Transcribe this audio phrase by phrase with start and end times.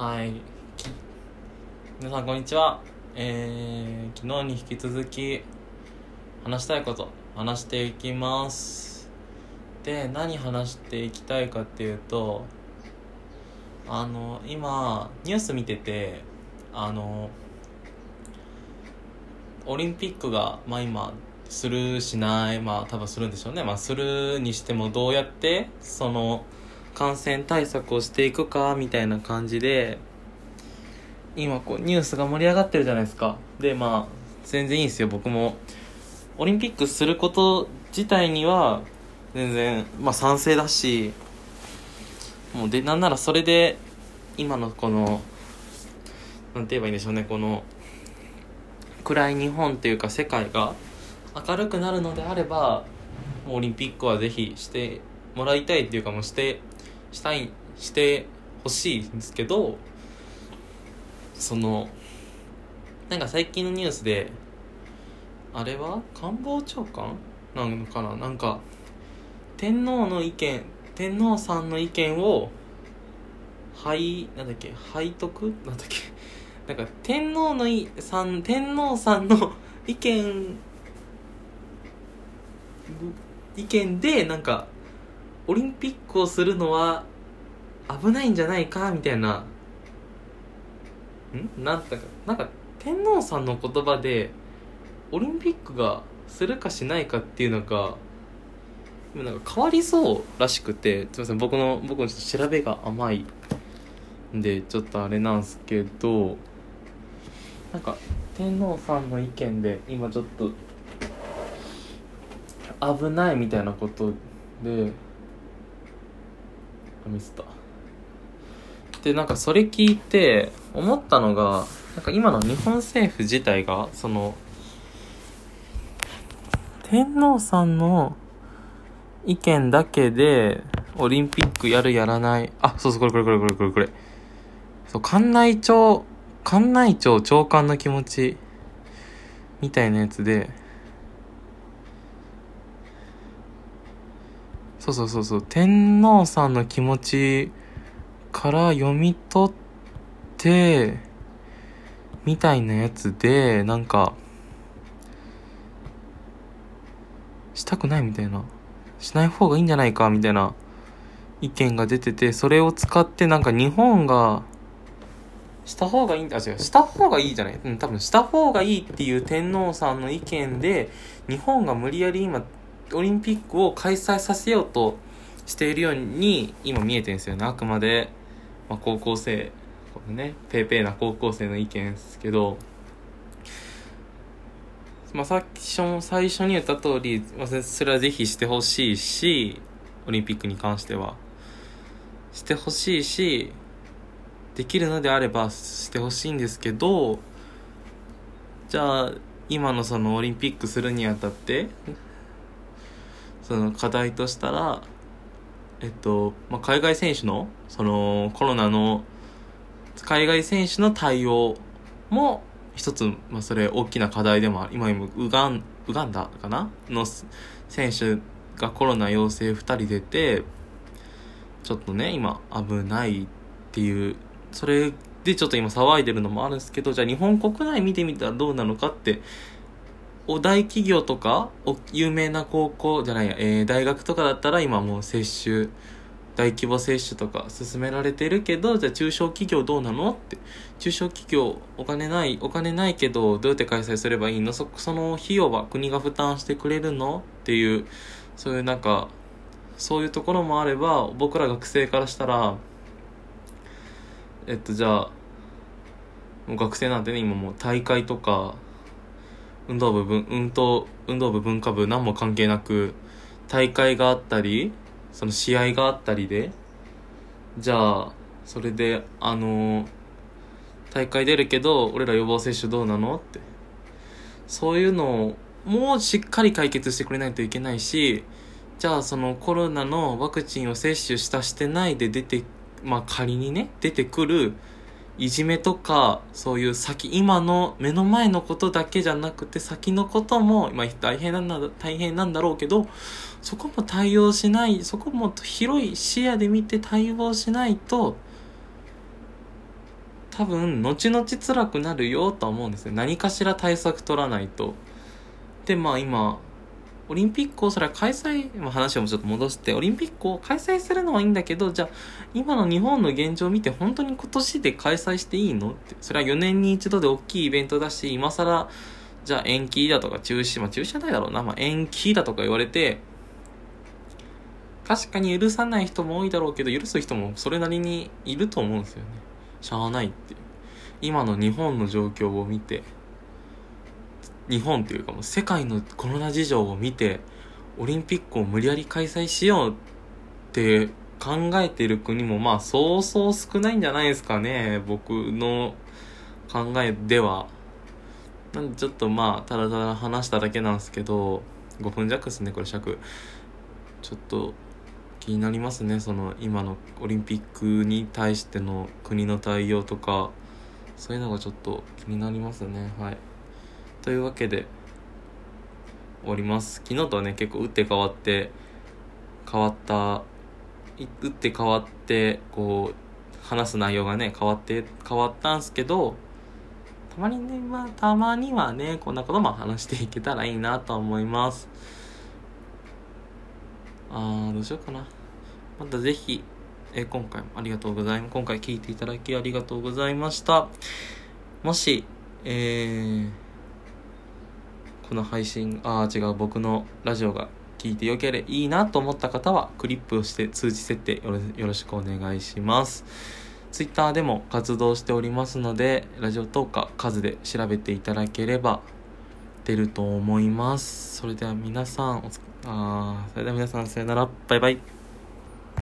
[0.00, 0.32] はい。
[1.98, 2.80] 皆さん、こんにちは。
[3.14, 5.42] えー、昨日に引き続き、
[6.42, 9.10] 話したいこと、話していきます。
[9.84, 12.46] で、何話していきたいかっていうと、
[13.86, 16.22] あの、今、ニュース見てて、
[16.72, 17.28] あの、
[19.66, 21.12] オリンピックが、まあ今、
[21.50, 23.62] するしない、まあ多分するんでしょうね。
[23.64, 26.46] まあするにしてもどうやって、その、
[26.94, 29.98] 感染対策をしていくかみたいな感じで
[31.36, 33.36] 今こうニュースが盛り上がってるじゃないですか。
[33.58, 35.08] でまあ全然いいんですよ。
[35.08, 35.56] 僕も。
[36.38, 38.80] オリンピックすること自体には
[39.34, 41.12] 全然まあ賛成だし
[42.54, 43.76] もうでなんならそれで
[44.38, 45.20] 今のこの
[46.54, 47.24] なんて言えばいいんでしょうね。
[47.28, 47.62] この
[49.04, 50.74] 暗い日本っていうか世界が
[51.46, 52.84] 明るくなるのであれば
[53.46, 55.00] もうオリンピックはぜひして
[55.34, 56.60] もらいたいっていうかもして
[57.12, 58.26] したいして
[58.62, 59.76] ほしいんですけど
[61.34, 61.88] その
[63.08, 64.30] なんか最近のニュースで
[65.52, 66.00] あれは？
[66.14, 67.16] 官房長官？
[67.54, 68.16] なのかな？
[68.16, 68.60] なんか
[69.56, 70.62] 天皇の意見
[70.94, 72.50] 天皇さんの意見を
[73.74, 74.72] はいなんだっけ？
[74.92, 75.96] 背徳なんだっけ？
[76.72, 79.52] なんか天皇のいさん天皇さんの
[79.86, 80.56] 意見
[83.56, 84.66] 意見でなんか
[85.50, 87.02] オリンピックをするのは
[88.00, 89.44] 危ないんじゃないかみたいな。
[91.34, 91.64] ん？
[91.64, 92.48] なんだか、なんか
[92.78, 94.30] 天皇さんの言葉で
[95.10, 97.96] オリンピックがするかしないかっていうのが、
[99.16, 103.26] なんか変わりそうらしくて、すいません、僕の、僕のちょっと調べが甘い
[104.32, 106.36] んで、ちょっとあれなんすけど、
[107.72, 107.96] なんか
[108.38, 110.52] 天皇さんの意見で今ちょっと
[112.96, 114.12] 危ないみたいなこと
[114.62, 114.92] で、
[117.08, 117.44] ミスった。
[119.02, 121.64] でなんかそれ聞いて思ったのが
[121.96, 124.34] なんか今の日本政府自体がその
[126.82, 128.16] 天皇さんの
[129.24, 130.62] 意見だけで
[130.96, 132.52] オリンピックやるやらない。
[132.60, 133.88] あそうそうこれこれこれこれこれこれ
[134.88, 136.04] そう館内長
[136.44, 138.36] 館内長長官の気持ち
[139.60, 140.50] みたいなやつで
[144.80, 145.24] そうそうそう。
[145.24, 147.52] そう天皇さんの気持ち
[148.32, 149.54] から読み取っ
[150.36, 150.98] て
[152.24, 154.14] みたいなやつでなんか
[157.54, 158.42] したくないみたいな。
[159.00, 160.54] しない方がいいんじゃないかみたいな
[161.40, 164.42] 意見が出ててそれを使ってなんか日本が
[165.64, 167.60] した方がいいんだあ違うした方がいいじゃない。
[167.62, 170.90] うん多分した方がいいっていう天皇さんの意見で
[171.28, 172.44] 日本が無理やり今
[172.92, 174.96] オリンピックを開催させようと
[175.46, 177.44] しているように今見えてるんですよね。
[177.44, 178.10] あくまで、
[178.68, 179.52] まあ、高校生
[179.94, 182.56] このねペーペーな高校生の意見ですけど、
[185.12, 185.60] まあ、さっき
[186.00, 189.60] 最初に言った通り、まあ、それはぜひしてほしいし
[190.06, 191.14] オリンピックに関しては。
[192.32, 193.52] してほしいし
[194.54, 197.18] できるのであればしてほしいんですけど
[198.68, 199.12] じゃあ
[199.48, 201.68] 今のそのオリンピックするにあたって
[203.50, 204.80] その課題としたら、
[205.80, 209.02] えっと、まあ、海外選手の、そのコロナの、
[210.02, 211.56] 海外選手の対応
[212.10, 212.44] も
[212.76, 214.74] 一つ、まあ、それ大きな課題でもある。
[214.74, 216.70] 今今、ウガン、ウガンダかな？
[216.88, 217.04] の
[217.68, 218.18] 選手
[218.56, 220.44] がコロナ陽性2人出て、
[221.64, 223.26] ちょっとね、今危ないっ
[223.72, 224.14] ていう、
[224.52, 224.92] それ
[225.24, 229.20] でちょっと今騒いでるのもあるんですけど、じゃあ日本国内見てみたらどうなのかって、
[230.26, 235.68] お大企業とかお有名な高校じゃないや、えー、大学とかだったら今もう接種
[236.36, 240.38] 大規模接種とか進められてるけどじゃあ中小企業どうなのって。
[240.78, 244.54] 中小企業お金ないお金ないけどどうやって開催すればいいの？
[244.54, 247.84] そその費用は国が負担してくれるのっていう
[248.36, 249.08] そういうなんか
[249.76, 252.54] そういうところもあれば僕ら学生からしたら
[254.46, 255.10] えっとじゃあ
[256.46, 258.54] もう学生なんてね今もう大会とか
[259.68, 262.94] 運動部分運動運動部文化部何も関係なく
[263.48, 264.72] 大会があったり
[265.12, 266.50] その試合があったりで
[267.58, 268.12] じゃあ
[268.44, 269.86] それであの
[270.92, 273.16] 大会出るけど俺ら予防接種どうなの？
[273.16, 273.40] って。
[274.48, 278.24] そういうのをもうしっかり解決してくれないといけないし
[278.80, 282.42] じゃあそのコロナのワクチンを接種したしてないで出て
[282.82, 284.54] まあ仮にね出てくる
[285.20, 292.88] いじめとかそういう先今の目の前のことだけじゃなくて先のことも、まあ、大変なんだ大変なんだろうけど
[293.42, 298.16] そこも対応しないそこも広い視野で見て対応しないと
[300.30, 302.92] 多分後々辛くなるよとは思うんですよ。
[302.92, 304.72] 何かしら対策取らないと。
[305.66, 306.38] でまあ今
[307.10, 311.88] オリンピックをそれは開催、まあ、話をもちょっと戻してオリンピックを開催するのはいいんだけどじゃあ
[312.34, 315.72] 今の日本の現状を見て本当に今年で開催していいの？
[315.72, 318.68] ってそれは4年に一度で大きいイベントだし今更
[319.24, 322.98] じゃあ延期だとか中止まあ中止じゃないだろうな、まあ、延期だとか言われて
[324.86, 329.06] 確かに許さない人も多いだろうけど許す人もそれなりにいると思うんですよね。
[329.60, 330.36] しゃあないって
[331.00, 332.84] 今の日本の状況を見て。
[334.50, 337.20] 日本というかもう世界のコロナ事情を見て
[337.78, 339.74] オリンピックを無理やり開催しようっ
[340.52, 340.88] て
[341.18, 345.74] 考えてる国もまあそうそう少ないんじゃないですかね僕の
[346.52, 347.46] 考えでは。
[348.52, 351.42] なんでちょっとまあただただ話しただけなんですけど
[351.80, 352.98] 5分弱ですねこれ尺。
[354.02, 354.54] ちょっと
[355.20, 360.30] 気になりますねその今のオリンピックに対しての国の対応とか。
[361.00, 363.16] そういうのがちょっと気になりますねはい。
[364.02, 364.66] というわけで
[366.22, 366.82] 終わります。
[366.84, 368.50] 昨日とはね結構打って変わって
[369.50, 370.22] 変わった
[371.22, 376.14] 打って変わってこう話す内容がね変わって変わったんすけど
[377.14, 381.68] たまにねまあたまにはねこんなことも話していけたらいいなと思います。
[384.12, 385.06] あーどうしようかな。
[385.78, 386.42] またぜひ
[386.92, 388.32] え今回もありがとうございます。
[388.32, 390.68] 今回聞いていただきありがとうございました。
[391.62, 392.04] もし
[392.44, 393.30] えー
[395.10, 397.48] この配信ああ違う僕のラジオが
[397.78, 401.16] 聞いてよければいいなと思った方はクリップをして通知設定
[401.56, 403.04] よろしくお願いします。
[403.72, 408.80] ツイッターでも活動しておりますのでラジオトーカー数で調べていただければ
[409.64, 411.16] 出ると思います。
[411.16, 414.28] それでは皆さんおつあそれでは皆さんさよなら。
[414.46, 414.99] バイバイ。